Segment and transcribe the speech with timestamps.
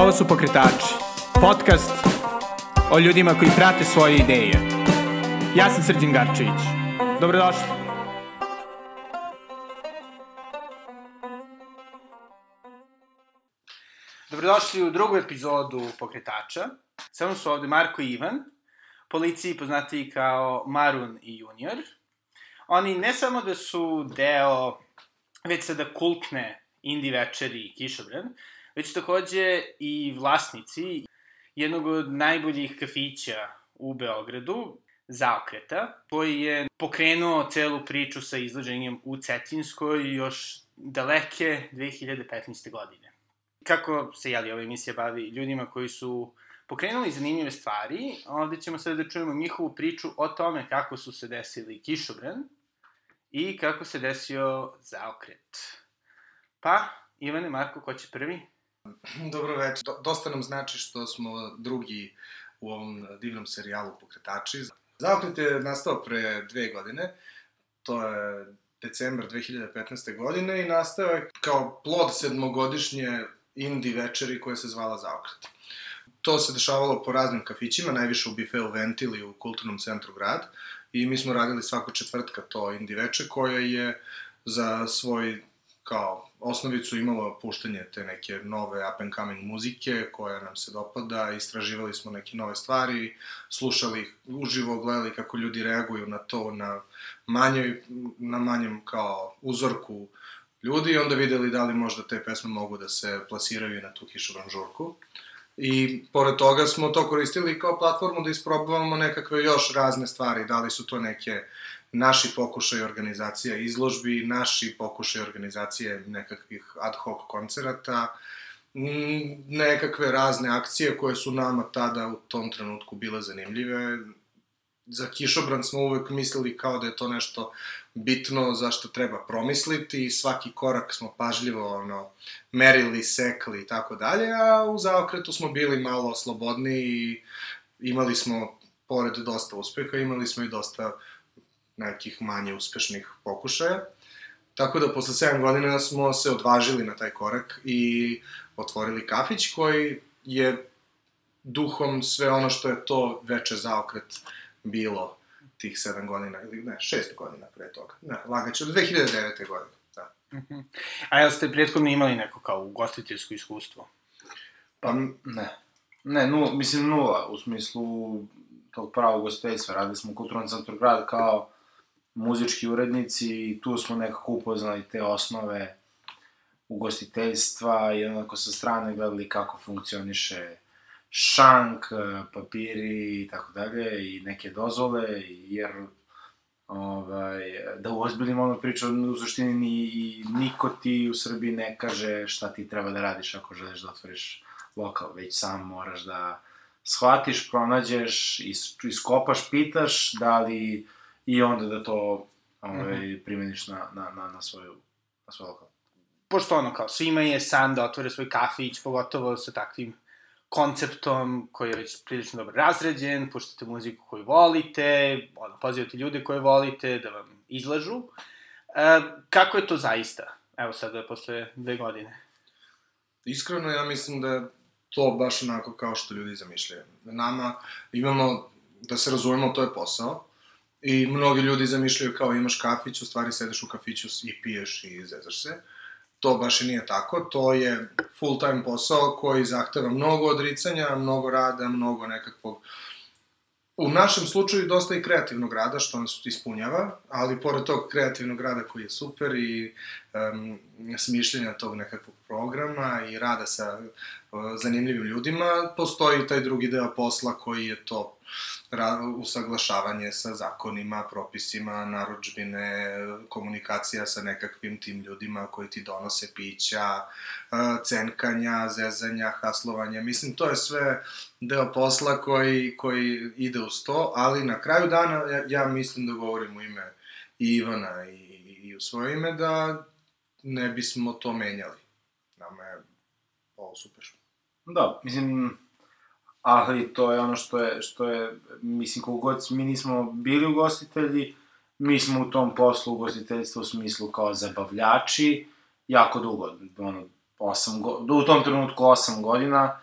[0.00, 0.94] Ovo su Pokretači,
[1.40, 1.90] podcast
[2.92, 4.52] o ljudima koji prate svoje ideje.
[5.56, 6.60] Ja sam Srđan Garčević.
[7.20, 7.62] Dobrodošli.
[14.30, 16.68] Dobrodošli u drugu epizodu Pokretača.
[17.12, 18.44] Samo su ovde Marko i Ivan,
[19.08, 21.76] policiji poznati kao Marun i Junior.
[22.68, 24.78] Oni ne samo da su deo
[25.44, 28.34] već sada kultne indie večeri Kišobran,
[28.76, 31.04] već takođe i vlasnici
[31.54, 34.78] jednog od najboljih kafića u Beogradu,
[35.08, 42.70] Zaokreta, koji je pokrenuo celu priču sa izlaženjem u Cetinskoj još daleke 2015.
[42.70, 43.12] godine.
[43.64, 46.34] Kako se, jeli, ova emisija bavi ljudima koji su
[46.66, 51.28] pokrenuli zanimljive stvari, ovde ćemo sada da čujemo njihovu priču o tome kako su se
[51.28, 52.48] desili Kišobran
[53.30, 55.58] i kako se desio Zaokret.
[56.60, 58.40] Pa, Ivane, Marko, ko će prvi?
[59.32, 59.84] Dobro večer.
[60.04, 62.16] Dosta nam znači što smo drugi
[62.60, 64.64] u ovom divnom serijalu Pokretači.
[64.98, 67.16] Zaokret je nastao pre dve godine.
[67.82, 68.46] To je
[68.82, 70.16] decembar 2015.
[70.16, 73.20] godine i nastao je kao plod sedmogodišnje
[73.54, 75.46] indie večeri koja se zvala Zaokret.
[76.22, 80.48] To se dešavalo po raznim kafićima, najviše u Bifeu Ventil i u kulturnom centru grad.
[80.92, 84.02] I mi smo radili svako četvrtka to indie veče koje je
[84.44, 85.44] za svoj
[85.90, 91.32] kao osnovicu imalo puštanje te neke nove up and coming muzike koja nam se dopada,
[91.36, 93.16] istraživali smo neke nove stvari,
[93.48, 96.80] slušali uživo, gledali kako ljudi reaguju na to na
[97.26, 97.82] manjoj,
[98.18, 100.08] na manjem kao uzorku
[100.62, 104.06] ljudi i onda videli da li možda te pesme mogu da se plasiraju na tu
[104.06, 104.94] kišobran žurku.
[105.56, 110.60] I pored toga smo to koristili kao platformu da isprobavamo nekakve još razne stvari, da
[110.60, 111.42] li su to neke
[111.92, 118.16] naši pokušaj organizacija izložbi, naši pokušaj organizacije nekakvih ad hoc koncerata,
[119.48, 123.98] nekakve razne akcije koje su nama tada u tom trenutku bile zanimljive.
[124.86, 127.52] Za Kišobran smo uvek mislili kao da je to nešto
[127.94, 132.10] bitno zašto treba promisliti i svaki korak smo pažljivo ono,
[132.52, 137.22] merili, sekli i tako dalje, a u zaokretu smo bili malo slobodni i
[137.78, 140.98] imali smo, pored dosta uspeha, imali smo i dosta
[141.80, 143.84] nekih manje uspešnih pokušaja.
[144.54, 148.22] Tako da posle 7 godina smo se odvažili na taj korak i
[148.56, 150.70] otvorili kafić koji je
[151.42, 154.20] duhom sve ono što je to veče zaokret
[154.62, 155.16] bilo
[155.58, 157.94] tih 7 godina, ili ne, 6 godina pre toga.
[158.02, 159.48] Ne, lagaću, 2009.
[159.48, 159.76] godine.
[159.96, 160.12] Da.
[160.32, 160.54] Uh mhm.
[160.54, 160.62] -huh.
[161.08, 163.88] A jel ste prethodno imali neko kao ugostiteljsko iskustvo?
[164.80, 164.92] Pa,
[165.24, 165.56] ne.
[166.04, 167.82] Ne, nula, mislim nula, u smislu
[168.70, 169.74] tog pravog ugostiteljstva.
[169.74, 171.48] Radili smo u kulturnom centru grad kao
[172.14, 175.76] muzički urednici i tu smo nekako upoznali te osnove
[176.68, 180.56] ugostiteljstva i onako sa strane gledali kako funkcioniše
[181.10, 181.84] šank,
[182.32, 185.70] papiri i tako dalje i neke dozvole, jer
[186.66, 187.42] ovaj,
[187.78, 192.68] da uozbiljimo ono priču, u suštini ni, niko ti u Srbiji ne kaže šta ti
[192.68, 194.44] treba da radiš ako želiš da otvoriš
[194.76, 196.42] lokal, već sam moraš da
[196.84, 198.40] shvatiš, pronađeš,
[198.84, 200.86] iskopaš, pitaš da li
[201.30, 202.26] i onda da to
[202.60, 203.24] ovaj, mm -hmm.
[203.24, 204.74] primeniš na, na, na, na svoju,
[205.26, 205.68] na svoj lokal.
[206.28, 209.96] Pošto ono kao, svima je san da otvore svoj kafić, pogotovo sa takvim
[210.48, 216.40] konceptom koji je već prilično dobro razređen, puštate muziku koju volite, ono, pozivate ljude koje
[216.40, 218.02] volite da vam izlažu.
[218.74, 220.36] E, kako je to zaista?
[220.56, 222.20] Evo sada, posle dve godine.
[223.24, 224.48] Iskreno, ja mislim da
[224.88, 226.82] to baš onako kao što ljudi zamišljaju.
[227.04, 227.54] Nama
[227.92, 230.29] imamo, da se razumemo, to je posao,
[230.82, 235.06] I mnogi ljudi zamišljaju kao imaš kafić, u stvari sedeš u kafiću i piješ i
[235.06, 235.62] zezaš se.
[236.20, 241.30] To baš i nije tako, to je full time posao koji zahteva mnogo odricanja, mnogo
[241.30, 242.62] rada, mnogo nekakvog
[243.80, 248.62] U našem slučaju dosta i kreativnog rada, što nas ispunjava, ali pored tog kreativnog rada
[248.62, 249.74] koji je super i
[250.14, 250.58] um,
[250.98, 257.38] smišljenja tog nekakvog programa i rada sa uh, zanimljivim ljudima, postoji taj drugi deo posla
[257.38, 258.16] koji je to
[259.16, 262.96] usaglašavanje sa zakonima, propisima, naručbine,
[263.28, 267.00] komunikacija sa nekakvim tim ljudima koji ti donose pića,
[267.84, 270.02] cenkanja, zezanja, haslovanja.
[270.02, 271.04] Mislim, to je sve
[271.40, 276.12] deo posla koji, koji ide uz to, ali na kraju dana ja, ja mislim da
[276.12, 276.92] govorim u ime
[277.38, 278.16] Ivana i,
[278.62, 279.84] i u svoje ime da
[280.42, 281.78] ne bismo to menjali.
[282.36, 282.82] Nama je
[283.56, 284.04] ovo super.
[284.66, 285.58] Da, mislim,
[286.42, 291.34] ali to je ono što je, što je mislim, koliko god mi nismo bili ugostitelji,
[291.78, 295.48] mi smo u tom poslu ugostiteljstva u smislu kao zabavljači,
[295.88, 297.02] jako dugo, ono,
[297.38, 299.80] 8 go, u tom trenutku 8 godina,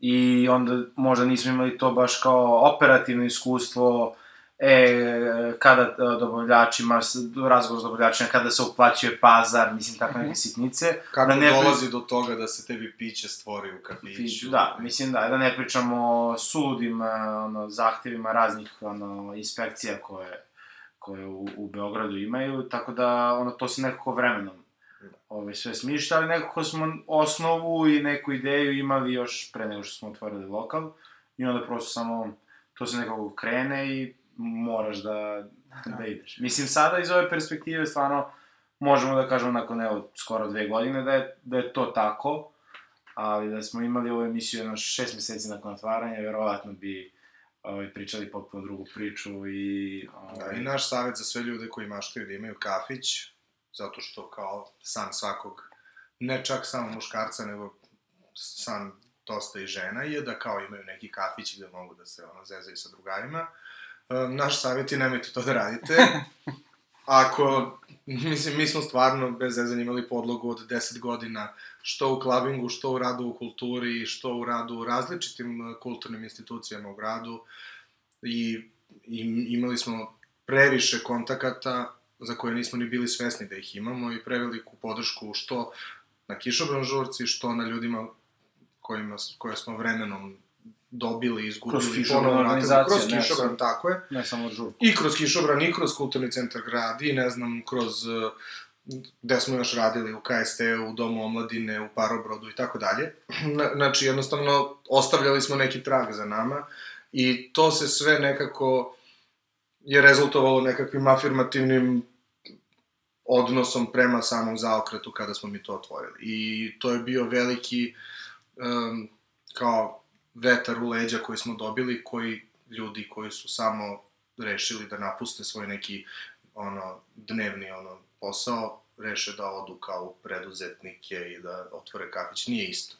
[0.00, 4.14] i onda možda nismo imali to baš kao operativno iskustvo,
[4.58, 5.12] e,
[5.58, 7.00] kada e, dobavljačima,
[7.48, 10.34] razgovor s dobavljačima, kada se uplaćuje pazar, mislim, tako neke Mhm.
[10.34, 10.86] sitnice.
[11.10, 14.48] Kako da ne pri- dolazi do toga da se tebi piće stvori u kafiću?
[14.48, 15.96] Da, mislim da, da ne pričamo
[16.26, 17.06] o suludim a,
[17.44, 20.42] ono, zahtevima raznih ono, inspekcija koje,
[20.98, 24.56] koje u, u Beogradu imaju, tako da ono, to se nekako vremenom
[25.28, 29.94] ovaj, sve smišlja, ali nekako smo osnovu i neku ideju imali još pre nego što
[29.94, 30.90] smo otvorili lokal
[31.36, 32.32] i onda prosto samo
[32.74, 35.48] to se nekako krene i moraš da,
[35.98, 36.38] da ideš.
[36.38, 38.30] Mislim, sada iz ove perspektive stvarno
[38.78, 42.52] možemo da kažemo nakon evo skoro dve godine da je, da je to tako,
[43.14, 47.12] ali da smo imali ovu emisiju jedno šest meseci nakon otvaranja, verovatno bi
[47.62, 50.08] ovaj, pričali potpuno drugu priču i...
[50.12, 53.32] Da, Ovaj, i naš savjet za sve ljude koji maštaju da imaju kafić,
[53.72, 55.70] zato što kao san svakog,
[56.20, 57.74] ne čak samo muškarca, nego
[58.34, 58.92] san
[59.26, 62.76] dosta i žena je da kao imaju neki kafić gde mogu da se ono zezaju
[62.76, 63.38] sa drugarima.
[63.38, 63.46] E,
[64.30, 65.96] naš savjet je nemojte to da radite.
[67.06, 71.52] Ako, mislim, mi smo stvarno bez zezanja imali podlogu od 10 godina,
[71.82, 76.24] što u klabingu, što u radu u kulturi, što u radu u različitim e, kulturnim
[76.24, 77.40] institucijama u gradu.
[78.22, 78.62] I,
[79.04, 84.24] i imali smo previše kontakata za koje nismo ni bili svesni da ih imamo i
[84.24, 85.72] preveliku podršku što
[86.28, 88.08] na kišobran žurci, što na ljudima
[88.80, 90.36] kojima, koje smo vremenom
[90.90, 92.68] dobili, izgubili, Kroz ponovo vratili.
[92.86, 93.58] Kroz kišobran, sad.
[93.58, 94.00] tako je.
[94.10, 94.72] ne samo žur.
[94.80, 98.32] I kroz Kišobran, i kroz Kulturni centar grad, i ne znam, kroz uh,
[99.22, 103.14] gde smo još radili, u KST, u Domu omladine, u Parobrodu i tako dalje.
[103.46, 106.66] Na- Znači, jednostavno, ostavljali smo neki trag za nama
[107.12, 108.94] i to se sve nekako
[109.80, 112.02] je rezultovalo nekakvim afirmativnim
[113.24, 116.18] odnosom prema samom zaokretu kada smo mi to otvorili.
[116.20, 117.94] I to je bio veliki
[118.56, 119.08] um,
[119.54, 120.02] kao
[120.40, 124.02] vetar u leđa koji smo dobili, koji ljudi koji su samo
[124.36, 126.04] rešili da napuste svoj neki
[126.54, 132.96] ono dnevni ono posao, reše da odu kao preduzetnike i da otvore kafić, nije isto.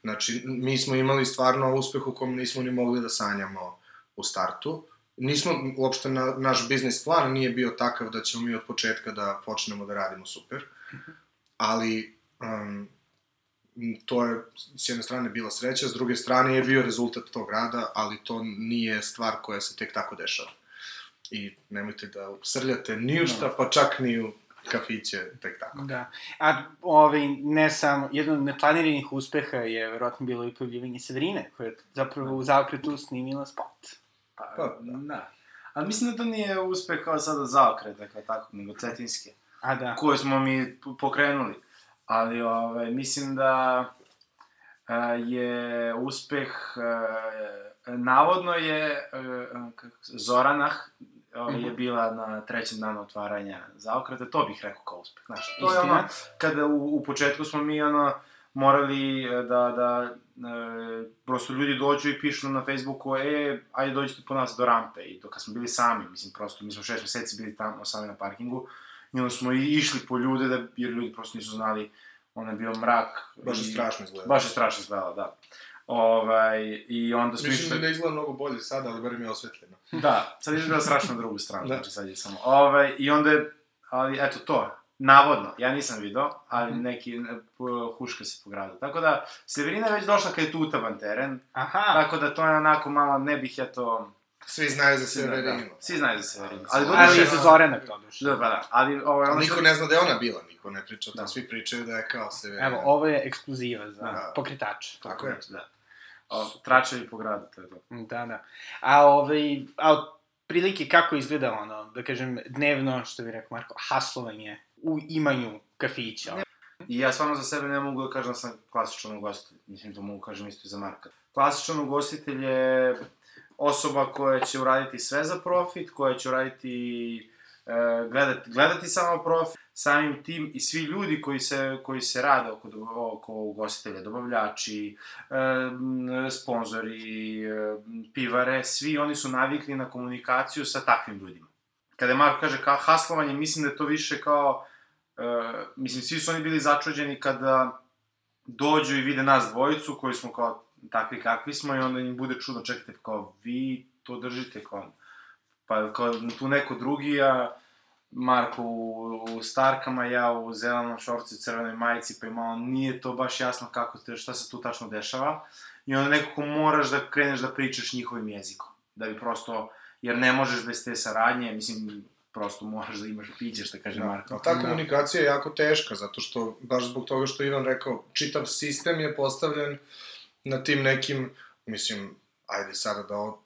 [0.00, 3.78] Znači, mi smo imali stvarno uspeh u kom nismo ni mogli da sanjamo
[4.16, 4.86] u startu.
[5.16, 9.42] Nismo, uopšte na, naš biznis plan nije bio takav da ćemo mi od početka da
[9.44, 10.64] počnemo da radimo super,
[11.56, 12.88] ali um,
[14.04, 14.42] to je
[14.76, 18.42] s jedne strane bila sreća, s druge strane je bio rezultat tog rada, ali to
[18.44, 20.50] nije stvar koja se tek tako dešava.
[21.30, 24.32] I nemojte da srljate ni u šta, pa čak ni u
[24.68, 25.82] kafiće, tek tako.
[25.82, 26.10] Da.
[26.38, 31.66] A ovaj, ne samo, jedno od neplaniranih uspeha je verovatno bilo i pojavljivanje Severine, koja
[31.66, 33.86] je zapravo u zaokretu snimila spot.
[34.34, 34.98] Pa, Pa, da.
[34.98, 35.30] da.
[35.72, 39.30] Ali mislim da to nije uspeh kao sada zaokreta kao tako, nego cetinske.
[39.60, 39.94] A da.
[39.94, 41.54] koje smo mi pokrenuli.
[42.12, 43.84] Ali ovaj, mislim da
[44.86, 45.54] a, je
[45.94, 47.08] uspeh, a,
[47.86, 50.72] navodno je se- Zoranah
[51.34, 51.76] a, je Mhm.
[51.76, 55.22] bila na trećem danu otvaranja zaokreta, to bih rekao kao uspeh.
[55.26, 55.92] Znaš, to je Istina.
[55.92, 56.04] ono,
[56.38, 58.12] kada u, u početku smo mi ono,
[58.54, 60.08] morali e, da, da
[60.38, 63.22] e, prosto ljudi dođu i pišu nam na Facebooku, e,
[63.72, 65.02] ajde dođite po nas do rampe.
[65.02, 68.08] I to kad smo bili sami, mislim, prosto, mi smo šest meseci bili tamo sami
[68.08, 68.66] na parkingu,
[69.12, 71.90] i onda smo i išli po ljude, da, jer ljudi prosto nisu znali,
[72.34, 73.08] ono je bio mrak.
[73.36, 74.26] Baš je i- strašno izgleda.
[74.26, 75.36] Baš je strašno izgledalo, da.
[75.88, 77.78] Ovaj, I onda smo Mislim išli...
[77.78, 79.76] da izgleda mnogo bolje sada, ali barem je osvetljeno.
[79.94, 81.74] Da, sad izgleda strašno na drugu stranu, Da.
[81.74, 82.36] znači sad je samo...
[82.44, 83.52] Ovaj, I onda je,
[83.90, 86.82] ali eto to, navodno, ja nisam video, ali Mhm.
[86.82, 87.64] neki e, p-
[87.98, 88.74] huška se po gradu.
[88.76, 91.82] Tako da, Severina je već došla kad je tu utaban teren, Aha.
[91.94, 94.12] tako da to je onako malo, ne bih ja to...
[94.50, 95.68] Svi znaju za Svi, da, Severinu.
[95.68, 96.64] da, svi znaju za Severinu.
[96.70, 98.24] Ali Ali, Ali za Zorana to duše.
[98.24, 99.62] Da, pa da, ali ovaj, ono Niko što...
[99.62, 101.22] ne zna da je ona bila, niko ne priča, da.
[101.22, 101.26] Da.
[101.28, 102.66] svi pričaju da je kao Severina.
[102.66, 104.32] Evo, ovo je ekskluziva za Da.
[104.36, 104.98] pokretače.
[105.02, 105.38] Tako je.
[105.48, 105.68] Da.
[106.28, 107.76] O, tračevi po gradu, to je to.
[107.90, 108.44] Da, da.
[108.80, 110.06] A ovaj, a
[110.46, 116.36] prilike kako izgleda ono, da kažem, dnevno, što bi rekao Marko, haslovanje u imanju kafića.
[116.88, 119.58] I ja stvarno za sebe ne mogu da kažem da sam klasičan ugostitelj.
[119.66, 121.10] Mislim, to mogu kažem isto i za Marka.
[121.34, 122.98] Klasičan ugostitelj je
[123.60, 127.30] osoba koja će uraditi sve za profit, koja će uraditi,
[127.66, 127.72] e,
[128.10, 132.68] gledati, gledati samo profit, samim tim i svi ljudi koji se, koji se rade oko,
[132.96, 134.96] oko ugostitelja, dobavljači,
[135.30, 137.50] e, sponzori, e,
[138.14, 141.46] pivare, svi oni su navikli na komunikaciju sa takvim ljudima.
[141.96, 144.66] Kada Marko kaže kao haslovanje, mislim da je to više kao
[145.76, 147.80] mislim, svi su oni bili začuđeni kada
[148.44, 152.34] dođu i vide nas dvojicu, koji smo kao takvi kakvi smo, i onda im bude
[152.40, 154.92] čudno, čekajte, kao, vi to držite, kao,
[155.66, 157.52] pa kao tu neko drugi, a
[158.10, 163.00] Marko u, u Starkama, ja u zelenom šorcu i crvenoj majici, pa i malo nije
[163.00, 165.46] to baš jasno kako te, šta se tu tačno dešava.
[165.86, 168.68] I onda nekako moraš da kreneš da pričaš njihovim jezikom.
[168.94, 169.68] Da bi prosto,
[170.02, 174.06] jer ne možeš bez te saradnje, mislim, prosto moraš da imaš piće, što kaže Da,
[174.06, 174.40] Marko.
[174.44, 179.00] ta komunikacija je jako teška, zato što, baš zbog toga što Ivan rekao, čitav sistem
[179.00, 179.78] je postavljen
[180.44, 181.30] na tim nekim,
[181.66, 182.14] mislim,
[182.46, 183.42] ajde sada da o-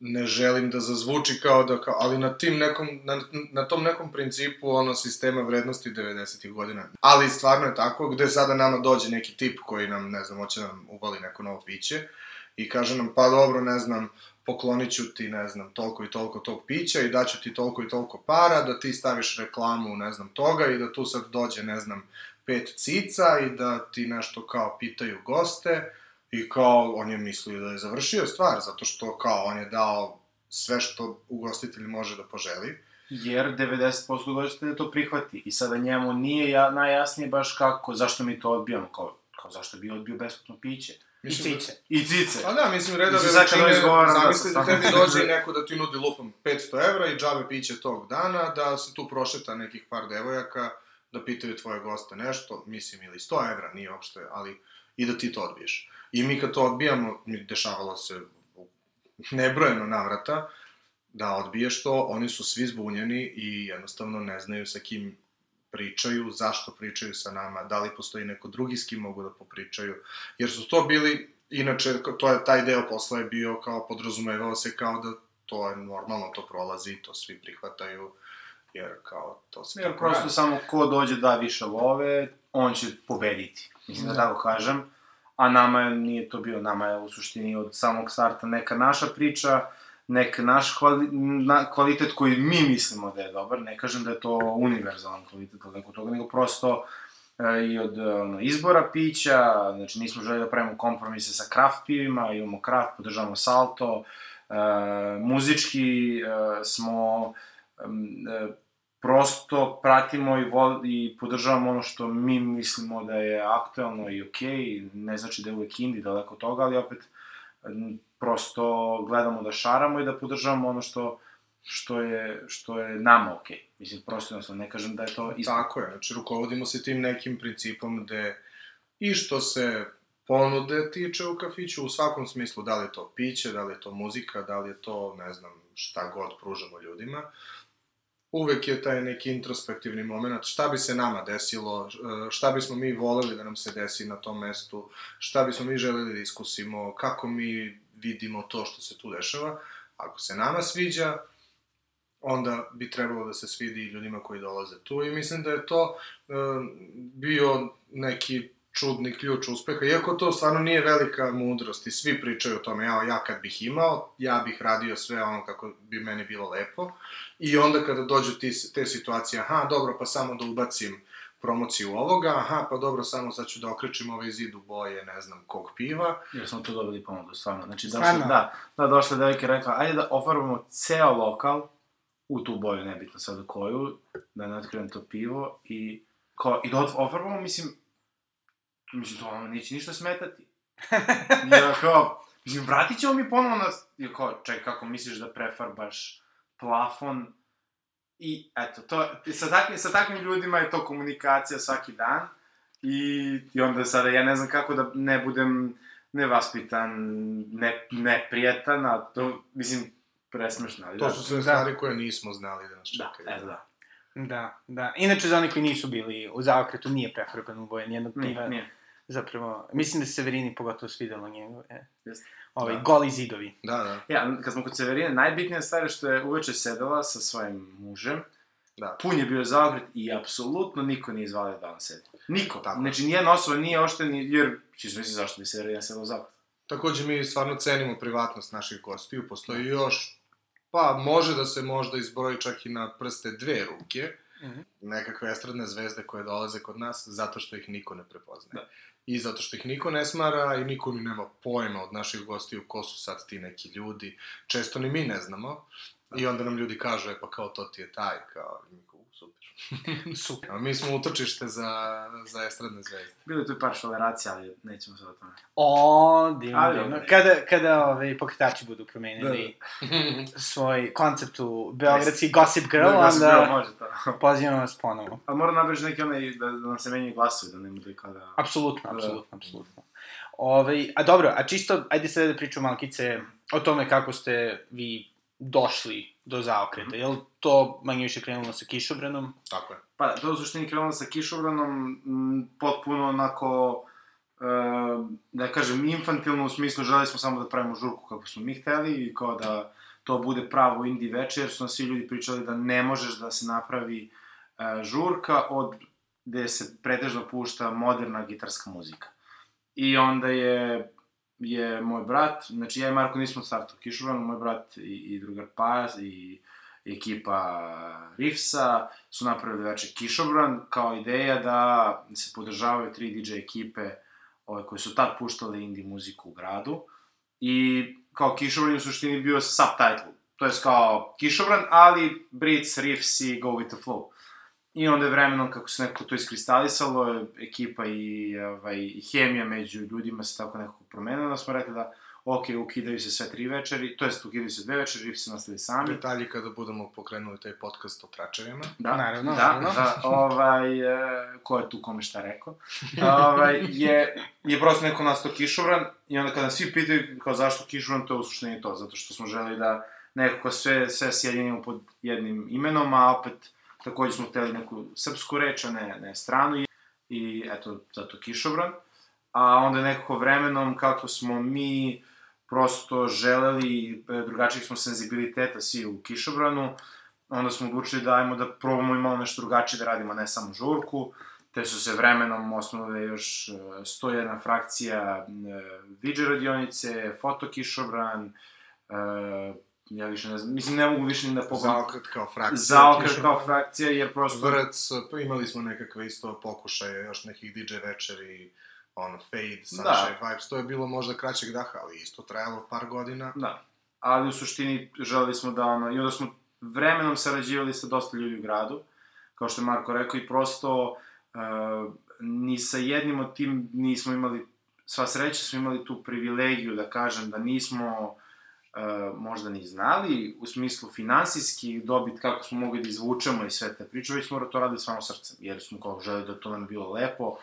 [0.00, 3.20] ne želim da zazvuči kao da, kao, ali na tim nekom, na,
[3.52, 6.52] na tom nekom principu ono sistema vrednosti 90.
[6.52, 6.88] godina.
[7.00, 10.60] Ali stvarno je tako, gde sada nama dođe neki tip koji nam, ne znam, hoće
[10.60, 12.08] nam uvali neko novo piće
[12.56, 14.08] i kaže nam, pa dobro, ne znam,
[14.46, 17.88] poklonit ću ti, ne znam, toliko i toliko tog pića i daću ti toliko i
[17.88, 21.80] toliko para, da ti staviš reklamu, ne znam, toga i da tu sad dođe, ne
[21.80, 22.02] znam,
[22.46, 25.92] pet cica i da ti nešto kao pitaju goste
[26.30, 30.18] i kao on je mislio da je završio stvar, zato što kao on je dao
[30.48, 32.78] sve što ugostitelj može da poželi.
[33.10, 35.42] Jer 90% dođete to prihvati.
[35.44, 39.76] I sada njemu nije ja, najjasnije baš kako, zašto mi to odbijamo, kao, kao zašto
[39.76, 40.92] bi odbio besplatno piće.
[40.92, 41.72] I Mislim da- cice.
[41.88, 42.42] I cice.
[42.42, 45.96] Pa da, mislim, reda veličine, da, zamisli da sa tebi dođe neko da ti nudi
[45.98, 50.70] lupom 500 evra i džabe piće tog dana, da se tu prošeta nekih par devojaka,
[51.18, 54.60] da pitaju tvoje goste nešto, mislim, ili 100 evra, nije uopšte, ali
[54.96, 55.90] i da ti to odbiješ.
[56.12, 58.20] I mi kad to odbijamo, mi dešavalo se
[59.30, 60.48] nebrojeno navrata,
[61.12, 65.16] da odbiješ to, oni su svi zbunjeni i jednostavno ne znaju sa kim
[65.70, 69.94] pričaju, zašto pričaju sa nama, da li postoji neko drugi s kim mogu da popričaju,
[70.38, 74.76] jer su to bili, inače, to je, taj deo posla je bio kao, podrazumevao se
[74.76, 75.12] kao da
[75.46, 78.12] to je normalno, to prolazi, to svi prihvataju,
[78.76, 80.32] jer kao, to se Jer prosto radi.
[80.32, 83.70] samo ko dođe da više love, on će pobediti.
[83.88, 84.20] Mislim da, Da.
[84.20, 84.82] tako kažem.
[85.36, 89.06] A nama je, nije to bio, nama je u suštini od samog starta neka naša
[89.06, 89.60] priča,
[90.08, 91.08] nek naš kvali,
[91.46, 95.60] na, kvalitet koji mi mislimo da je dobar, ne kažem da je to univerzalan kvalitet
[95.64, 96.84] ili neko toga, nego prosto
[97.38, 99.44] e, i od ono, izbora pića,
[99.76, 104.04] znači nismo želi da pravimo kompromise sa kraft pivima, imamo kraft, podržavamo salto,
[104.50, 104.54] e,
[105.20, 106.24] muzički e,
[106.64, 107.32] smo
[107.78, 107.84] e,
[109.00, 114.50] prosto pratimo i, vol, i podržavamo ono što mi mislimo da je aktuelno i okej,
[114.50, 117.08] okay, ne znači da je uvek indie, daleko od toga, ali opet
[118.18, 121.18] prosto gledamo da šaramo i da podržavamo ono što
[121.68, 123.56] što je, što je nama okej.
[123.56, 123.60] Okay.
[123.78, 125.52] Mislim, prosto jednostavno, ne kažem da je to isto.
[125.52, 128.42] Tako je, znači rukovodimo se tim nekim principom gde
[128.98, 129.84] i što se
[130.26, 133.80] ponude tiče u kafiću, u svakom smislu, da li je to piće, da li je
[133.80, 137.22] to muzika, da li je to, ne znam, šta god pružamo ljudima,
[138.36, 142.92] uvek je taj neki introspektivni moment, šta bi se nama desilo, e, šta bismo mi
[142.92, 144.88] voleli da nam se desi na tom mestu,
[145.18, 149.60] šta bismo mi želeli da iskusimo, kako mi vidimo to što se tu dešava.
[149.96, 151.16] Ako se nama sviđa,
[152.20, 155.02] onda bi trebalo da se svidi i ljudima koji dolaze tu.
[155.04, 156.32] I mislim da je to e,
[156.94, 162.58] bio neki čudni ključ uspeha, iako to stvarno nije velika mudrost i svi pričaju o
[162.58, 166.50] tome, ja, ja kad bih imao, ja bih radio sve ono kako bi meni bilo
[166.50, 166.92] lepo
[167.38, 171.00] i onda kada dođu ti, te situacije, aha, dobro, pa samo da ubacim
[171.40, 175.20] promociju ovoga, aha, pa dobro, samo sad ću da okrećim ovaj zid u boje, ne
[175.20, 176.20] znam, kog piva.
[176.32, 177.64] Jer smo tu dobili ponudu, stvarno.
[177.64, 178.26] Znači, došla, Stvarno?
[178.26, 181.68] da, da, došla devojka i rekla, ajde da ofarbamo ceo lokal
[182.28, 183.98] u tu boju, nebitno sad u koju,
[184.34, 186.02] da ne otkrivam to pivo i,
[186.34, 187.68] ko, i da ofarbamo, mislim,
[188.92, 190.46] mislim, to vam neće ništa smetati.
[191.52, 193.64] ja kao, mislim, vratit ćemo mi ponovo na,
[193.98, 196.22] ja kao, čekaj, kako misliš da prefarbaš
[196.60, 197.32] plafon,
[198.18, 202.28] I eto, to, sa, takvim, sa takvim ljudima je to komunikacija svaki dan
[202.82, 202.98] i,
[203.54, 205.74] i onda sada ja ne znam kako da ne budem
[206.12, 206.90] nevaspitan,
[207.52, 209.92] ne, neprijetan, a to, mislim,
[210.30, 210.86] presmešno.
[210.86, 211.42] Ali To da, su sve Da.
[211.42, 213.36] stvari koje nismo znali da nas Da, čekaju.
[213.36, 213.66] eto da.
[214.14, 214.92] Da, da.
[214.96, 218.26] Inače, za oni koji nisu bili u zaokretu, nije prefarban u boje nijednog piva.
[218.26, 218.75] Nije, nije.
[219.08, 221.88] Zapravo, mislim da se Severini pogotovo svidelo njegove.
[222.04, 222.26] Jeste.
[222.54, 222.80] ovaj, Da.
[222.80, 223.54] goli zidovi.
[223.62, 224.14] Da, da.
[224.14, 228.22] Ja, kad smo kod Severine, najbitnija stvar je što je uveče sedela sa svojim mužem,
[228.76, 228.96] Da.
[229.02, 232.02] pun je bio zaokret i apsolutno niko nije izvalio da on sedi.
[232.28, 232.58] Niko.
[232.58, 232.80] Tako.
[232.80, 236.34] Znači, nijedna osoba nije ošte, ni, jer, ćeš misli zašto bi Severina sedela u zaokret.
[236.66, 240.20] Takođe mi stvarno cenimo privatnost naših gostiju, postoji još,
[240.70, 244.60] pa može da se možda izbroji čak i na prste dve ruke, Mhm.
[244.80, 248.54] nekakve estradne zvezde koje dolaze kod nas, zato što ih niko ne prepoznaje.
[248.54, 248.68] Da.
[249.06, 252.64] I zato što ih niko ne smara i niko ni nema pojma od naših gostiju
[252.68, 254.18] ko su sad ti neki ljudi.
[254.46, 255.66] Često ni mi ne znamo.
[256.16, 258.62] I onda nam ljudi kažu, e pa kao to ti je taj, kao,
[260.26, 260.50] super.
[260.50, 261.70] A mi smo utočište za,
[262.26, 263.12] za estradne zvezde.
[263.24, 265.32] Bilo je tu i par šaleracija, ali nećemo sad o tome.
[265.56, 266.96] O, divno, Ali, divno.
[266.96, 267.06] ovaj.
[267.06, 269.56] Kada, kada ove, pokretači budu promenili
[270.52, 274.12] svoj koncept u Beogradski Gossip Girl, Da, da, onda da, može to.
[274.20, 275.20] pozivamo vas ponovo.
[275.26, 278.12] Ali mora nabraš neki onaj, da, da nam se menjaju glasovi, da ne bude kao
[278.12, 278.32] da...
[278.36, 278.96] Apsolutno, Da.
[278.96, 279.82] apsolutno, apsolutno.
[280.38, 283.20] Ove, a dobro, a čisto, ajde sada da pričamo malkice
[283.52, 285.08] o tome kako ste vi
[285.38, 286.88] došli do zaokreta.
[286.88, 286.98] Mhm.
[286.98, 289.34] Je li to manje više krenulo sa kišobranom?
[289.50, 289.78] Tako je.
[289.96, 293.82] Pa, to je u suštini krenulo sa kišobranom, m, potpuno onako,
[294.40, 294.44] e,
[295.32, 298.92] da kažem, infantilno u smislu želi smo samo da pravimo žurku kako smo mi hteli
[298.92, 299.72] i kao da
[300.04, 303.30] to bude pravo indie večer, jer su nam svi ljudi pričali da ne možeš da
[303.30, 304.10] se napravi
[304.58, 305.74] e, žurka od
[306.24, 309.08] gde se pretežno pušta moderna gitarska muzika.
[309.74, 310.92] I onda je,
[311.38, 314.80] je moj brat, znači ja i Marko nismo od starta u Kišobranu, moj brat i,
[314.80, 316.40] i drugar Pajas i
[316.84, 317.62] ekipa
[318.18, 323.90] Rifsa su napravili večer Kišobran kao ideja da se podržavaju tri DJ ekipe
[324.46, 326.82] ove, koje su tad puštale indie muziku u gradu
[327.40, 333.20] i kao Kišobran je u suštini bio subtitle, to je kao Kišobran, ali Brits, Riffs
[333.20, 334.15] i Go With The Flow.
[334.76, 339.80] I onda je vremenom, kako se nekako to iskristalisalo, ekipa i, ovaj, i hemija među
[339.80, 341.92] ljudima se tako nekako promenila, da smo rekli da,
[342.24, 345.58] ok, ukidaju se sve tri večeri, to jest ukidaju se dve večeri, Riffs se nastavi
[345.58, 345.94] sami.
[345.94, 348.64] Detalji kada budemo pokrenuli taj podcast o tračevima.
[348.78, 349.70] Da, Naravno, da, naravno.
[349.74, 352.54] da, ovaj, e, ko je tu kome šta rekao,
[353.02, 358.06] ovaj, je, je prosto neko nastao kišobran i onda kada svi pitaju kao zašto kišobran,
[358.06, 361.80] to je u suštini to, zato što smo želi da nekako sve, sve sjedinimo pod
[362.02, 363.55] jednim imenom, a opet
[363.86, 366.64] takođe smo hteli neku srpsku reč, a ne, ne stranu
[367.08, 368.72] i, eto, zato kišobran.
[369.32, 372.02] A onda nekako vremenom, kako smo mi
[372.48, 376.74] prosto želeli, e, drugačijih smo senzibiliteta svi u kišobranu,
[377.28, 380.54] onda smo odlučili da ajmo da probamo i malo nešto drugačije da radimo, ne samo
[380.54, 381.12] žurku,
[381.54, 385.32] te su se vremenom osnovile još e, 101 frakcija e,
[386.02, 388.32] VJ radionice, fotokišobran,
[388.88, 388.94] e,
[389.90, 391.76] ja više ne znam, mislim ne mogu više ni da pogledam.
[391.76, 392.56] Zaokret kao frakcija.
[392.56, 394.46] Zaokret kao frakcija, jer prosto...
[394.48, 398.50] Vrc, pa imali smo nekakve isto pokušaje, još nekih DJ večeri,
[398.94, 400.28] ono, Fade, Sunshine Da.
[400.28, 403.32] Vibes, to je bilo možda kraćeg daha, ali isto trajalo par godina.
[403.36, 403.64] Da.
[404.00, 408.38] Ali u suštini želeli smo da ono, i onda smo vremenom sarađivali sa dosta ljudi
[408.38, 408.82] u gradu,
[409.34, 410.96] kao što je Marko rekao, i prosto
[411.34, 414.46] uh, ni sa jednim od tim nismo imali,
[414.86, 418.16] sva sreća smo imali tu privilegiju da kažem da nismo
[418.76, 423.74] uh, možda ni znali u smislu finansijski dobit kako smo mogli da izvučemo i sve
[423.74, 426.66] te priče, već smo to radili svamo srcem, jer smo kao želi da to nam
[426.66, 427.36] bilo lepo,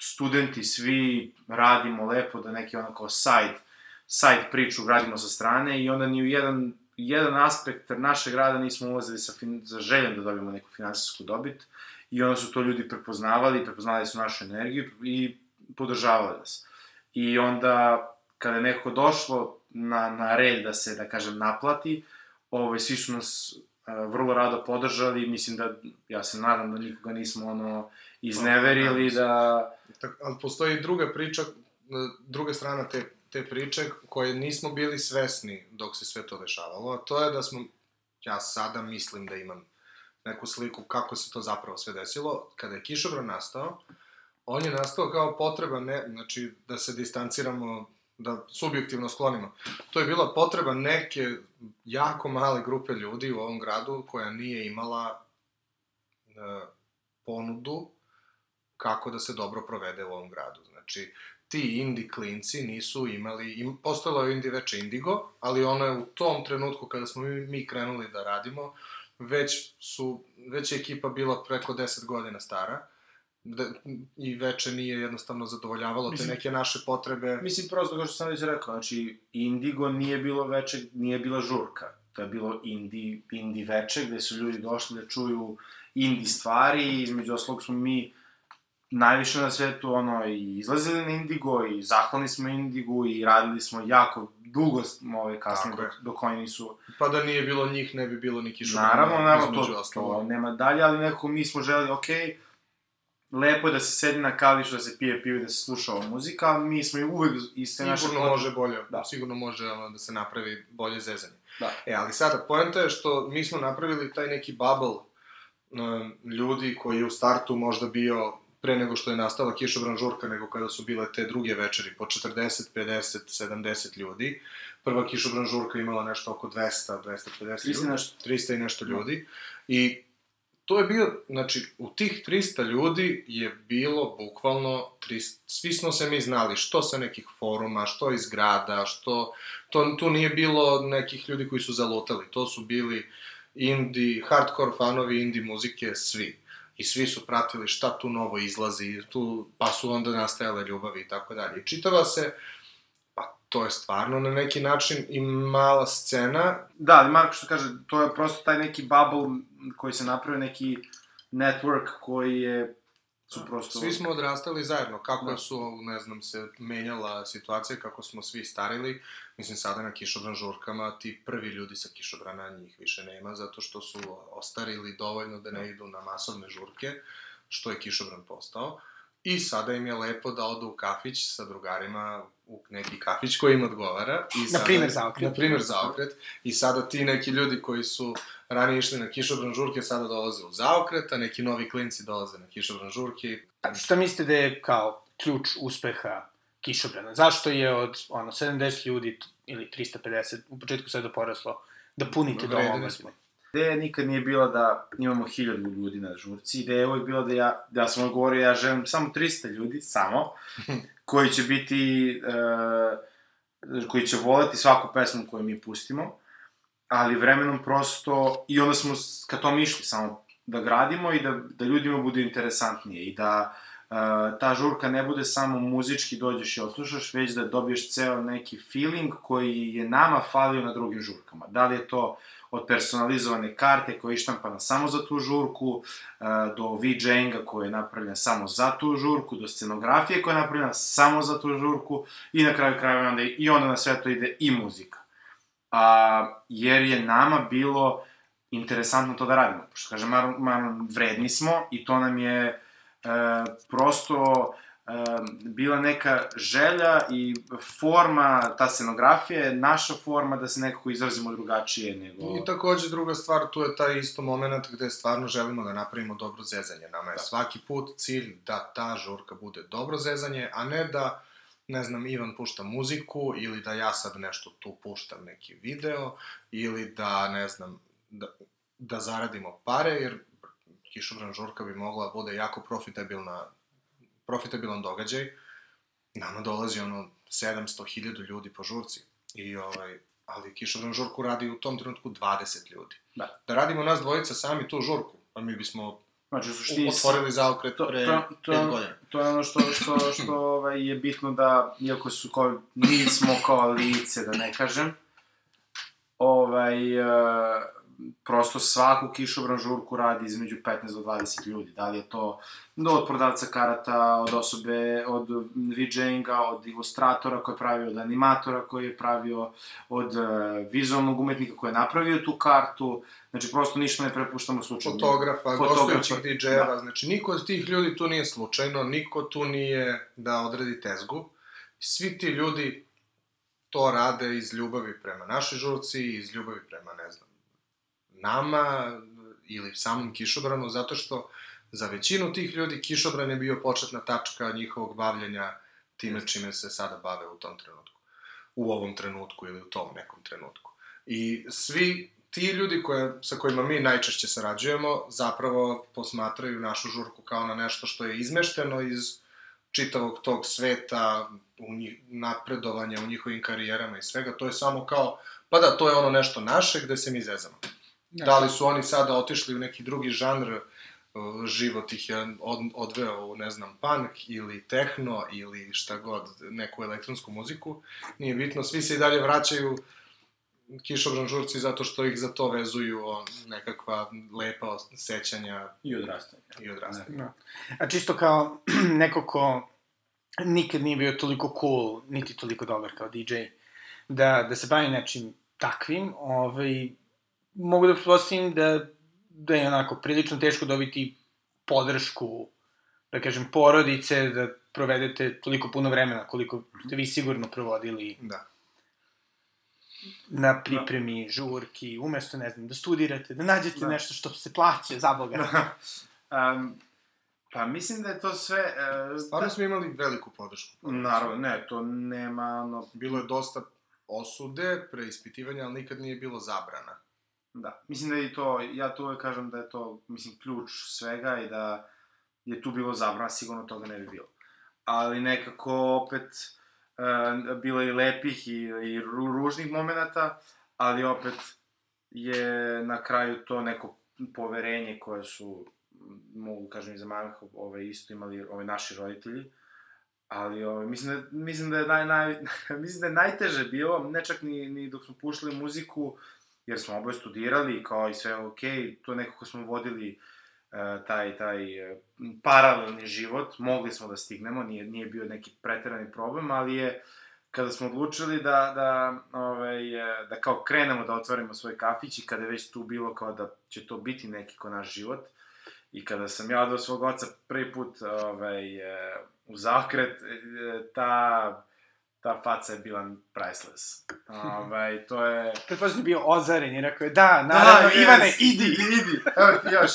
[0.00, 3.58] studenti svi radimo lepo, da neki ono kao side,
[4.06, 8.88] side priču radimo sa strane i onda ni u jedan, jedan aspekt našeg rada nismo
[8.88, 11.66] ulazili sa fin, za željom da dobijemo neku finansijsku dobit
[12.10, 15.36] i onda su to ljudi prepoznavali, prepoznavali su našu energiju i
[15.76, 16.66] podržavali nas.
[17.14, 18.06] I onda,
[18.38, 22.04] kada je neko došlo na, na red da se, da kažem, naplati,
[22.50, 23.54] ovaj, svi su nas
[23.86, 25.74] a, vrlo rado podržali, mislim da,
[26.08, 27.90] ja se nadam da nikoga nismo, ono,
[28.22, 29.72] izneverili, da...
[30.00, 31.46] Tak, ali postoji druga priča, e,
[32.26, 36.98] druga strana te, te priče koje nismo bili svesni dok se sve to dešavalo, a
[36.98, 37.64] to je da smo,
[38.24, 39.64] ja sada mislim da imam
[40.24, 42.48] neku sliku kako se to zapravo sve desilo.
[42.56, 43.80] Kada je Kišobran nastao,
[44.46, 49.54] on je nastao kao potreba, ne, znači da se distanciramo, da subjektivno sklonimo.
[49.90, 51.28] To je bila potreba neke
[51.84, 55.24] jako male grupe ljudi u ovom gradu koja nije imala
[56.28, 56.32] e,
[57.26, 57.90] ponudu
[58.76, 60.60] kako da se dobro provede u ovom gradu.
[60.70, 61.14] Znači,
[61.48, 66.06] ti indie klinci nisu imali, im, postojalo je indie veče Indigo, ali ono je u
[66.06, 68.74] tom trenutku kada smo mi, mi krenuli da radimo,
[69.18, 72.86] već su, već je ekipa bila preko 10 godina stara,
[73.44, 73.64] da,
[74.16, 77.38] i veče nije jednostavno zadovoljavalo te Mislim- neke naše potrebe.
[77.42, 81.86] Mislim, prosto, kao što sam već rekao, znači, Indigo nije bilo veče, nije bila žurka.
[82.12, 85.56] To je bilo indie, indie veče, gde su ljudi došli da čuju
[85.94, 88.14] indie stvari i između oslog smo mi
[88.90, 93.82] najviše na svetu, ono, i izlazili na Indigo i zahvalni smo Indigo i radili smo
[93.86, 94.82] jako dugo,
[95.24, 95.88] ove, kasnije, Tako je.
[95.88, 96.76] dok, dok oni nisu...
[96.98, 98.88] Pa da nije bilo njih, ne bi bilo ni kišobrana.
[98.88, 102.36] Naravno, naravno, to, to nema dalje, ali nekako mi smo želi, okej, okay,
[103.32, 105.92] lepo je da se sedi na kavišu, da se pije pivo i da se sluša
[105.92, 108.98] ova muzika, mi smo i uvek iz te naše Sigurno može bolje, Da.
[108.98, 109.04] da.
[109.04, 111.34] sigurno može ono, da se napravi bolje zezanje.
[111.60, 111.72] Da.
[111.86, 114.96] E, ali sada, poenta je što mi smo napravili taj neki bubble
[115.70, 120.28] um, ljudi koji je u startu možda bio pre nego što je nastala kišobran žurka,
[120.28, 124.40] nego kada su bile te druge večeri, po 40, 50, 70 ljudi.
[124.84, 127.88] Prva kišobran žurka imala nešto oko 200, 250 300 ljudi.
[127.90, 128.28] nešto.
[128.28, 129.26] 300 i nešto ljudi.
[129.68, 130.02] I
[130.70, 136.10] to je bio, znači, u tih 300 ljudi je bilo bukvalno, 300, svi smo se
[136.10, 139.32] mi znali, što sa nekih foruma, što iz grada, što,
[139.70, 143.06] to, tu nije bilo nekih ljudi koji su zalutali, to su bili
[143.54, 146.38] indie, hardcore fanovi indie muzike, svi.
[146.76, 151.08] I svi su pratili šta tu novo izlazi, tu, pa su onda nastajale ljubavi i
[151.08, 151.60] tako dalje.
[151.60, 152.34] I čitava se,
[153.50, 156.58] to je stvarno na neki način i mala scena.
[156.78, 159.38] Da, ali Marko što kaže, to je prosto taj neki bubble
[159.76, 160.76] koji se napravio, neki
[161.32, 162.74] network koji je
[163.32, 163.80] su prosto...
[163.80, 165.36] Svi smo odrastali zajedno, kako da.
[165.36, 169.02] su, ne znam, se menjala situacija, kako smo svi starili.
[169.36, 173.80] Mislim, sada na kišobran žurkama ti prvi ljudi sa kišobrana njih više nema, zato što
[173.80, 173.98] su
[174.30, 176.92] ostarili dovoljno da ne idu na masovne žurke,
[177.48, 178.80] što je kišobran postao.
[179.22, 183.54] I sada im je lepo da odu u kafić sa drugarima u neki kafić koji
[183.54, 184.26] im odgovara.
[184.34, 185.28] I sada, na primer zaokret.
[185.28, 186.16] Na primer zaokret.
[186.44, 188.14] I sada ti neki ljudi koji su
[188.48, 192.46] ranije išli na kišobran žurke, sada dolaze u zaokret, a neki novi klinci dolaze na
[192.46, 193.38] kišobran žurke.
[193.62, 196.26] A šta mislite da je kao ključ uspeha
[196.60, 197.14] kišobrana?
[197.14, 201.60] Zašto je od ono, 70 ljudi ili 350 u početku sve do poraslo
[201.96, 203.10] da punite do ovoga smo?
[203.52, 207.34] Ideja nikad nije bila da imamo hiljadu ljudi na žurci, ideja je uvijek bila da
[207.34, 210.32] ja, da sam odgovorio, ja želim samo 300 ljudi, samo,
[211.10, 216.18] koji će biti, uh, koji će voleti svaku pesmu koju mi pustimo,
[216.88, 218.94] ali vremenom prosto, i onda smo
[219.26, 223.54] ka tom išli, samo da gradimo i da, da ljudima bude interesantnije i da
[223.90, 223.96] uh,
[224.40, 229.14] ta žurka ne bude samo muzički dođeš i oslušaš, već da dobiješ ceo neki feeling
[229.22, 231.46] koji je nama falio na drugim žurkama.
[231.48, 232.16] Da li je to uh,
[232.50, 235.82] od personalizovane karte koja je ištampana samo za tu žurku,
[236.20, 236.24] e,
[236.56, 241.22] do VJ-inga koja je napravljena samo za tu žurku, do scenografije koja je napravljena samo
[241.22, 244.50] za tu žurku i na kraju krajeva onda, i onda na sve to ide i
[244.50, 244.98] muzika.
[245.70, 248.04] A, jer je nama bilo
[248.50, 249.62] interesantno to da radimo.
[249.70, 250.62] Pošto kaže, mar, mar,
[250.94, 252.58] vredni smo i to nam je e,
[253.68, 254.52] prosto
[255.42, 257.34] bila neka želja i
[257.80, 262.22] forma, ta scenografija je naša forma da se nekako izrazimo drugačije nego...
[262.22, 266.42] I takođe druga stvar, tu je taj isto moment gde stvarno želimo da napravimo dobro
[266.42, 266.88] zezanje.
[266.92, 267.22] Nama je da.
[267.22, 271.22] svaki put cilj da ta žurka bude dobro zezanje, a ne da
[271.70, 276.16] ne znam, Ivan pušta muziku ili da ja sad nešto tu puštam neki video
[276.50, 278.26] ili da, ne znam, da,
[278.78, 280.18] da zaradimo pare, jer
[280.82, 283.46] kišobran žurka bi mogla da bude jako profitabilna
[284.30, 285.32] profitabilan događaj,
[286.14, 289.00] nama dolazi ono 700.000 ljudi po žurci.
[289.34, 292.96] I ovaj, ali kišobran žurku radi u tom trenutku 20 ljudi.
[293.14, 293.40] Da.
[293.46, 296.88] Da radimo nas dvojica sami tu žurku, pa mi bismo Znači, u suštini...
[296.88, 298.92] Otvorili zaokret to, pre to, to, 5 godina.
[299.08, 303.34] To je ono što, što, što ovaj, je bitno da, iako su kao, mi smo
[303.46, 304.96] kao lice, da ne kažem,
[306.18, 307.06] ovaj, uh,
[308.24, 311.72] prosto svaku kišobran žurku radi između 15 do 20 ljudi.
[311.72, 312.40] Da li je to
[312.76, 318.86] od prodavca karata, od osobe, od VJ-inga, od ilustratora koji je pravio, od animatora koji
[318.86, 319.52] je pravio,
[319.88, 320.22] od uh,
[320.72, 323.02] vizualnog umetnika koji je napravio tu kartu.
[323.30, 324.98] Znači, prosto ništa ne prepuštamo slučajno.
[324.98, 326.78] Fotografa, gostujućih DJ-eva, da.
[326.78, 331.30] znači niko od tih ljudi tu nije slučajno, niko tu nije da odredi tezgu.
[331.78, 332.86] Svi ti ljudi
[333.70, 337.29] to rade iz ljubavi prema našoj žurci, iz ljubavi prema, ne znam,
[338.20, 338.92] nama
[339.48, 341.30] ili samom kišobranu, zato što
[341.72, 345.54] za većinu tih ljudi kišobran je bio početna tačka njihovog bavljenja
[345.96, 348.00] time čime se sada bave u tom trenutku.
[348.54, 350.70] U ovom trenutku ili u tom nekom trenutku.
[351.06, 357.46] I svi ti ljudi koje, sa kojima mi najčešće sarađujemo zapravo posmatraju našu žurku kao
[357.46, 359.20] na nešto što je izmešteno iz
[359.70, 364.36] čitavog tog sveta, u njih, napredovanja u njihovim karijerama i svega.
[364.36, 367.58] To je samo kao, pa da, to je ono nešto naše gde se mi zezamo.
[368.10, 370.60] Da li su oni sada otišli u neki drugi žanr,
[371.46, 376.84] život ih je od, odveo u, ne znam, punk ili tehno ili šta god, neku
[376.84, 377.82] elektronsku muziku.
[378.18, 379.76] Nije bitno, svi se i dalje vraćaju
[380.82, 386.42] kišobran žurci zato što ih za to vezuju o nekakva lepa sećanja i odrastanja.
[386.60, 387.18] I odrastanja.
[387.18, 387.32] Da.
[387.78, 388.58] A čisto kao
[389.02, 389.68] neko ko
[390.44, 393.34] nikad nije bio toliko cool, niti toliko dobar kao DJ,
[394.08, 396.88] da, da se bavi nečim takvim, ovaj,
[397.54, 398.86] mogu da pretpostavim da,
[399.28, 401.16] da je onako prilično teško dobiti
[401.64, 402.48] podršku,
[403.12, 408.46] da kažem, porodice, da provedete toliko puno vremena koliko ste vi sigurno provodili da.
[410.28, 411.32] na pripremi, da.
[411.32, 413.88] žurki, umesto, ne znam, da studirate, da nađete da.
[413.88, 415.48] nešto što se plaće, za Boga.
[416.54, 416.80] um,
[417.52, 418.60] pa mislim da je to sve...
[418.60, 419.54] Uh, Stvarno da...
[419.54, 420.92] smo imali veliku podršku.
[420.92, 422.88] Naravno, ne, to nema, ono...
[422.92, 423.62] Bilo je dosta
[424.06, 426.96] osude, preispitivanja, ali nikad nije bilo zabrana.
[427.54, 431.40] Da, mislim da je to, ja tu uvek kažem da je to, mislim, ključ svega
[431.40, 431.88] i da
[432.44, 434.26] je tu bilo zabrana, sigurno toga ne bi bilo.
[434.84, 435.72] Ali nekako
[436.04, 436.30] opet
[436.98, 440.40] e, bilo i lepih i, i ru- ružnih momenata,
[440.76, 441.34] ali opet
[442.10, 443.96] je na kraju to neko
[444.34, 445.66] poverenje koje su,
[446.34, 449.50] mogu kažem i za mame, ove, isto imali ove naši roditelji,
[450.28, 452.38] ali ove, mislim, da, mislim da je naj, naj,
[452.82, 456.18] mislim da je najteže bilo, ne čak ni, ni dok smo puštali muziku,
[456.70, 458.60] jer smo oboje studirali, kao i sve ok,
[459.02, 460.18] to nekako smo vodili
[460.72, 461.98] uh, taj, taj uh,
[462.42, 467.02] paralelni život, mogli smo da stignemo, nije, nije bio neki preterani problem, ali je,
[467.50, 472.26] kada smo odlučili da, da, ovaj, e, da kao krenemo da otvorimo svoj kafić i
[472.26, 475.20] kada je već tu bilo kao da će to biti neki ko naš život,
[475.92, 479.14] i kada sam ja odao svog oca prvi put ovaj, e,
[479.46, 481.66] u zaokret, e, ta
[482.20, 484.04] ta faca je bila priceless.
[484.28, 485.52] Ovaj, to je...
[485.66, 488.64] Pretpostavljam da bio ozaren i rekao je, da, naravno, yes, Ivane, idi!
[488.64, 489.92] Idi, evo ti još.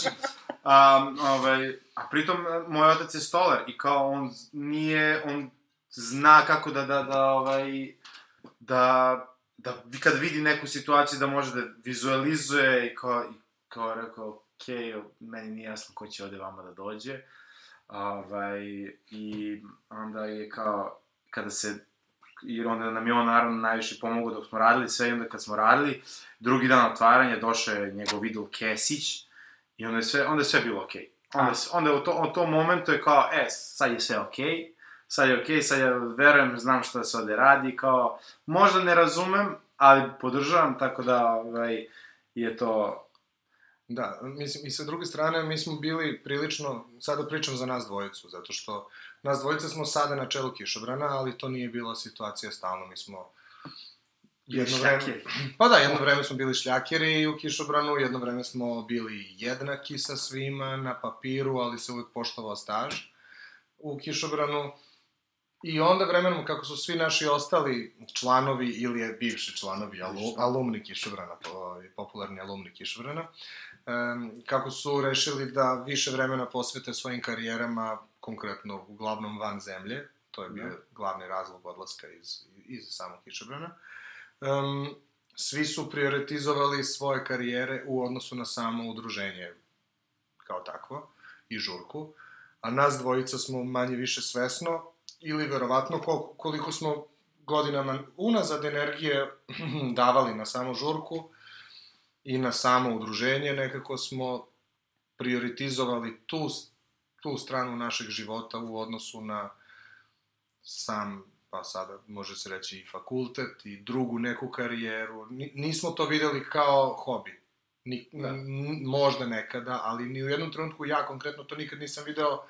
[0.49, 5.51] Um, ovaj, a pritom, moj otac je stolar i kao on nije, on
[5.89, 7.95] zna kako da, da, da, ovaj,
[8.59, 9.25] da,
[9.57, 13.33] da, kad vidi neku situaciju da može da vizualizuje i kao, i
[13.67, 14.67] kao rekao, ok,
[15.19, 17.21] meni nije jasno ko će ovde vama da dođe.
[17.87, 18.61] Ovaj,
[19.09, 21.85] I onda je kao, kada se
[22.47, 25.43] jer onda nam je on naravno najviše pomogao dok smo radili sve i onda kad
[25.43, 26.01] smo radili,
[26.39, 29.25] drugi dan otvaranja došao je njegov idol Kesić
[29.77, 31.01] i onda je sve, onda je sve bilo okej.
[31.01, 31.39] Okay.
[31.39, 31.55] Onda, A.
[31.55, 34.71] s- onda u, to, u tom momentu je kao, e, sad je sve okej, okay,
[35.07, 38.95] sad je okej, okay, sad ja verujem, znam šta se ovde radi, kao, možda ne
[38.95, 41.85] razumem, ali podržavam, tako da, ovaj,
[42.35, 43.01] je to,
[43.87, 48.29] Da, mislim, i sa druge strane, mi smo bili prilično, sada pričam za nas dvojicu,
[48.29, 48.89] zato što
[49.23, 53.29] nas dvojica smo sada na čelu kišobrana, ali to nije bila situacija stalno, mi smo
[54.47, 55.21] jedno vreme,
[55.57, 60.15] pa da, jedno vreme smo bili šljakeri u kišobranu, jedno vreme smo bili jednaki sa
[60.15, 62.95] svima na papiru, ali se uvek poštovao staž
[63.77, 64.71] u kišobranu.
[65.63, 70.83] I onda vremenom, kako su svi naši ostali članovi ili je bivši članovi, alu, alumni
[70.83, 73.27] kišobrana, po- popularni alumni kišobrana,
[73.85, 80.43] em, kako su rešili da više vremena posvete svojim karijerama, konkretno uglavnom van zemlje, to
[80.43, 80.75] je bio Da.
[80.91, 83.75] glavni razlog odlaska iz, iz samog kišobrana,
[84.41, 84.95] um,
[85.35, 89.53] svi su prioritizovali svoje karijere u odnosu na samo udruženje
[90.37, 91.09] kao takvo
[91.49, 92.13] i žurku,
[92.61, 94.85] a nas dvojica smo manje više svesno
[95.19, 97.05] ili verovatno kol- koliko smo
[97.45, 99.31] godinama unazad energije
[99.95, 101.29] davali na samu žurku
[102.25, 104.47] i na samo udruženje, nekako smo
[105.17, 106.47] prioritizovali tu,
[107.21, 109.49] tu stranu našeg života u odnosu na
[110.63, 115.27] sam, pa sada može se reći i fakultet i drugu neku karijeru.
[115.29, 117.41] Ni- Nismo to videli kao hobi.
[117.85, 118.33] Ni, Da.
[118.83, 122.43] možda nekada, ali ni u jednom trenutku ja konkretno to nikad nisam video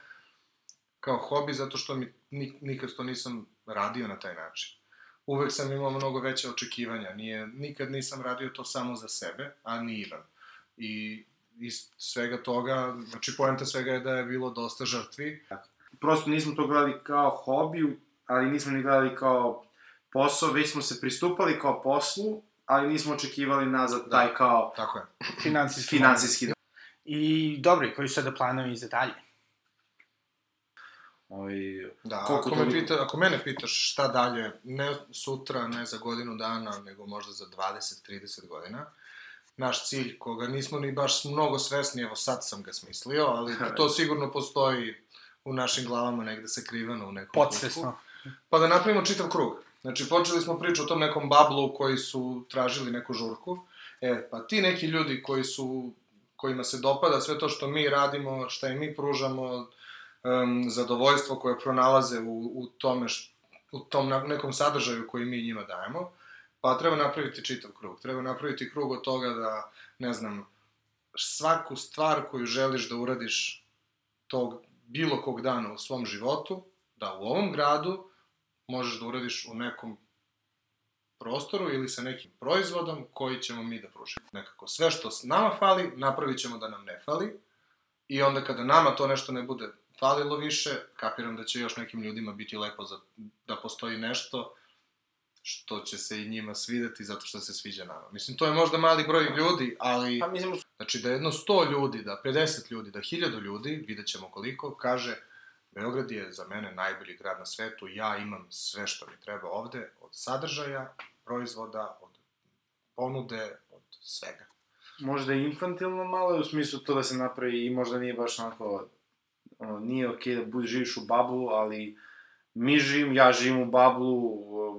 [1.00, 4.78] kao hobi, zato što mi ni, nikad to nisam radio na taj način.
[5.26, 7.14] Uvek sam imao mnogo veće očekivanja.
[7.14, 10.22] Nije, nikad nisam radio to samo za sebe, a ni Ivan.
[10.78, 11.24] I
[11.60, 15.46] iz svega toga, znači poenta svega je da je bilo dosta žrtvi.
[16.00, 19.66] prosto nismo to gledali kao hobi, ali nismo ni gledali kao
[20.12, 25.06] posao, već smo se pristupali kao poslu, ali nismo očekivali nazad taj kao Tako je.
[25.42, 25.98] Finansijski.
[25.98, 26.48] finansijski
[27.06, 29.25] I dobro, i koji su sada planovi za dalje?
[31.36, 31.56] Ovaj,
[32.04, 32.80] Da, Koliko ako, me toliko?
[32.80, 37.46] pita, ako mene pitaš šta dalje, ne sutra, ne za godinu dana, nego možda za
[37.46, 38.86] 20-30 godina,
[39.58, 43.90] naš cilj, koga nismo ni baš mnogo svesni, evo sad sam ga smislio, ali to
[43.90, 44.96] sigurno postoji
[45.46, 47.98] u našim glavama negde sakriveno u nekom Podsvesno.
[48.50, 49.58] Pa da napravimo čitav krug.
[49.82, 53.60] Znači, počeli smo priču o tom nekom bablu koji su tražili neku žurku.
[54.02, 55.92] E, pa ti neki ljudi koji su,
[56.36, 59.68] kojima se dopada sve to što mi radimo, šta im mi pružamo,
[60.26, 63.34] um, zadovoljstvo koje pronalaze u, u tome, š,
[63.72, 66.12] u tom nekom sadržaju koji mi njima dajemo,
[66.62, 68.02] pa treba napraviti čitav krug.
[68.02, 70.48] Treba napraviti krug od toga da, ne znam,
[71.18, 73.66] svaku stvar koju želiš da uradiš
[74.28, 76.64] tog bilo kog dana u svom životu,
[76.96, 78.10] da u ovom gradu
[78.68, 79.98] možeš da uradiš u nekom
[81.20, 84.26] prostoru ili sa nekim proizvodom koji ćemo mi da pružimo.
[84.32, 87.40] Nekako sve što nama fali, napravit ćemo da nam ne fali
[88.08, 92.04] i onda kada nama to nešto ne bude falilo više, kapiram da će još nekim
[92.04, 93.00] ljudima biti lepo za,
[93.48, 94.56] da postoji nešto
[95.42, 98.10] što će se i njima svideti zato što se sviđa nama.
[98.12, 100.20] Mislim, to je možda mali broj ljudi, ali...
[100.20, 104.32] pa mislim, Znači da jedno 100 ljudi, da 50 ljudi, da 1000 ljudi, vidjet ćemo
[104.32, 105.16] koliko, kaže
[105.76, 109.92] Beograd je za mene najbolji grad na svetu, ja imam sve što mi treba ovde,
[110.02, 110.94] od sadržaja,
[111.26, 112.10] proizvoda, od
[112.96, 114.46] ponude, od svega.
[115.00, 118.88] možda i infantilno malo, u smislu to da se napravi i možda nije baš onako,
[119.60, 121.98] ono, nije okej da budeš živiš u bablu, ali
[122.54, 124.32] mi živim, ja živim u bablu,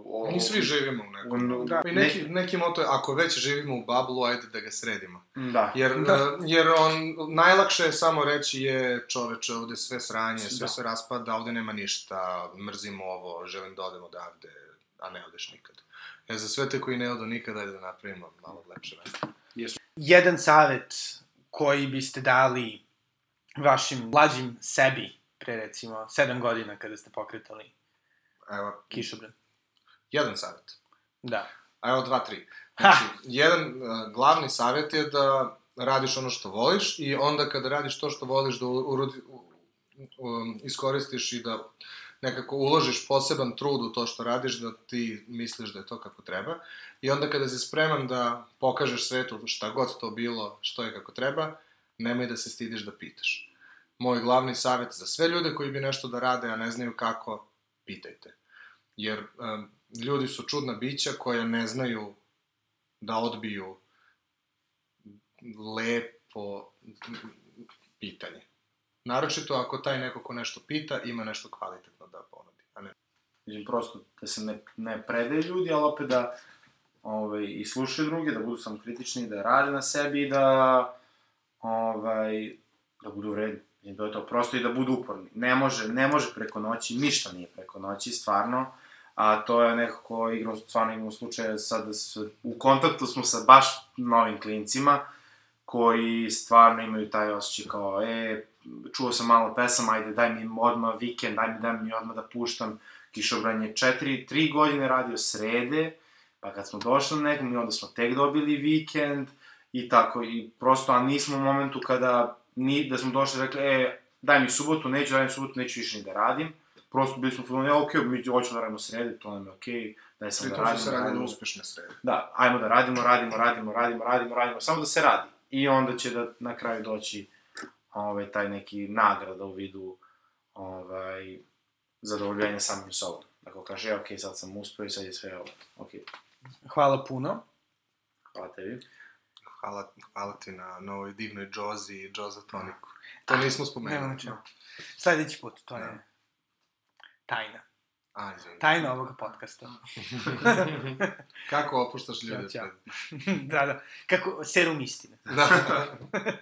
[0.06, 1.52] o, Mi svi živimo u nekom.
[1.52, 1.82] u- Da.
[1.84, 5.24] I neki, neki moto je, ako već živimo u bablu, ajde da ga sredimo.
[5.34, 5.72] Da.
[5.74, 6.02] Jer, Da.
[6.06, 6.36] da.
[6.42, 6.92] jer on,
[7.28, 10.68] najlakše je samo reći je čoveče, ovde sve sranje, sve Da.
[10.68, 14.48] se raspada, ovde nema ništa, mrzimo ovo, želim da odem odavde,
[14.98, 15.76] a ne odeš nikad.
[16.28, 19.26] Ja za sve te koji ne odu nikad, ajde da napravimo malo lepše mesto.
[19.96, 20.94] Jedan savet
[21.50, 22.80] koji biste dali
[23.56, 27.72] vašim mlađim sebi pre recimo 7 godina kada ste pokretali
[28.50, 29.32] Evo, kišobran.
[30.10, 30.72] jedan savjet.
[31.22, 31.48] Da.
[31.80, 32.46] A evo dva, tri.
[32.74, 32.92] Ha!
[32.92, 38.00] Znači, jedan uh, glavni savjet je da radiš ono što voliš i onda kada radiš
[38.00, 39.44] to što voliš da urodi, u,
[40.18, 41.68] um, iskoristiš i da
[42.22, 46.22] nekako uložiš poseban trud u to što radiš, da ti misliš da je to kako
[46.22, 46.58] treba.
[47.00, 51.12] I onda kada si spreman da pokažeš svetu šta god to bilo, što je kako
[51.12, 51.56] treba,
[51.98, 53.52] nemoj da se stidiš da pitaš.
[53.98, 57.48] Moj glavni savjet za sve ljude koji bi nešto da rade, a ne znaju kako,
[57.85, 58.35] pitajte.
[58.96, 59.70] Jer um,
[60.04, 62.14] ljudi su čudna bića koja ne znaju
[63.00, 63.76] da odbiju
[65.76, 66.72] lepo
[67.98, 68.40] pitanje.
[69.04, 72.92] Naročito ako taj neko ko nešto pita ima nešto kvalitetno da ponudi, a ne
[73.46, 76.37] Mislim, prosto da se ne, ne predaju ljudi, ali opet da
[77.02, 80.95] ovaj, i slušaju druge, da budu samo kritični, da rade na sebi i da,
[81.66, 82.57] ovaj,
[83.02, 83.61] da budu vredni.
[83.83, 85.31] Mislim, to je to, prosto i da budu uporni.
[85.35, 88.66] Ne može, ne može preko noći, ništa nije preko noći, stvarno.
[89.14, 91.92] A to je nekako igrao, stvarno imamo slučaje sad da
[92.42, 95.00] u kontaktu smo sa baš novim klincima,
[95.64, 98.46] koji stvarno imaju taj osjećaj kao, e,
[98.96, 102.22] čuo sam malo pesama, ajde daj mi odmah vikend, daj mi, daj mi odmah da
[102.22, 102.81] puštam,
[103.12, 105.96] Kišobran je četiri, tri godine radio srede,
[106.40, 109.29] pa kad smo došli na nekom, i onda smo tek dobili vikend,
[109.80, 113.60] i tako, i prosto, a nismo u momentu kada, ni, da smo došli i rekli,
[113.60, 116.52] e, daj mi subotu, neću da radim subotu, neću više ni da radim,
[116.90, 119.52] prosto bili smo u fazonu, ja, okej, mi hoćemo da radimo srede, to nam je
[119.52, 121.24] okej, daj samo da radimo, se radili radimo.
[121.24, 121.94] uspešne srede.
[122.02, 125.28] Da, ajmo da radimo, radimo, radimo, radimo, radimo, radimo, samo da se radi.
[125.50, 127.28] I onda će da na kraju doći
[127.92, 129.96] ovaj, taj neki nagrada u vidu
[130.54, 131.38] ovaj,
[132.02, 133.22] zadovoljenja samim sobom.
[133.44, 135.46] Ako kaže, ok, sad sam uspeo i sad je sve ovo.
[135.76, 135.90] Ok,
[136.74, 137.42] Hvala puno.
[138.32, 138.80] hvala tebi.
[139.60, 142.88] Hvala, hvala ti na, na ovoj divnoj džozi i džoza toniku.
[143.24, 144.08] To nismo Nema spomenuli.
[144.08, 144.36] na čemu.
[144.96, 145.98] Sledeći put, to je Da.
[147.26, 147.60] tajna.
[148.12, 148.58] A, izvini.
[148.58, 149.66] Tajna ovog podcasta.
[151.50, 152.70] Kako opuštaš ljude Ćao, ćao.
[153.52, 153.80] da, da.
[154.06, 155.18] Kako, serum istine.
[155.24, 155.48] Da.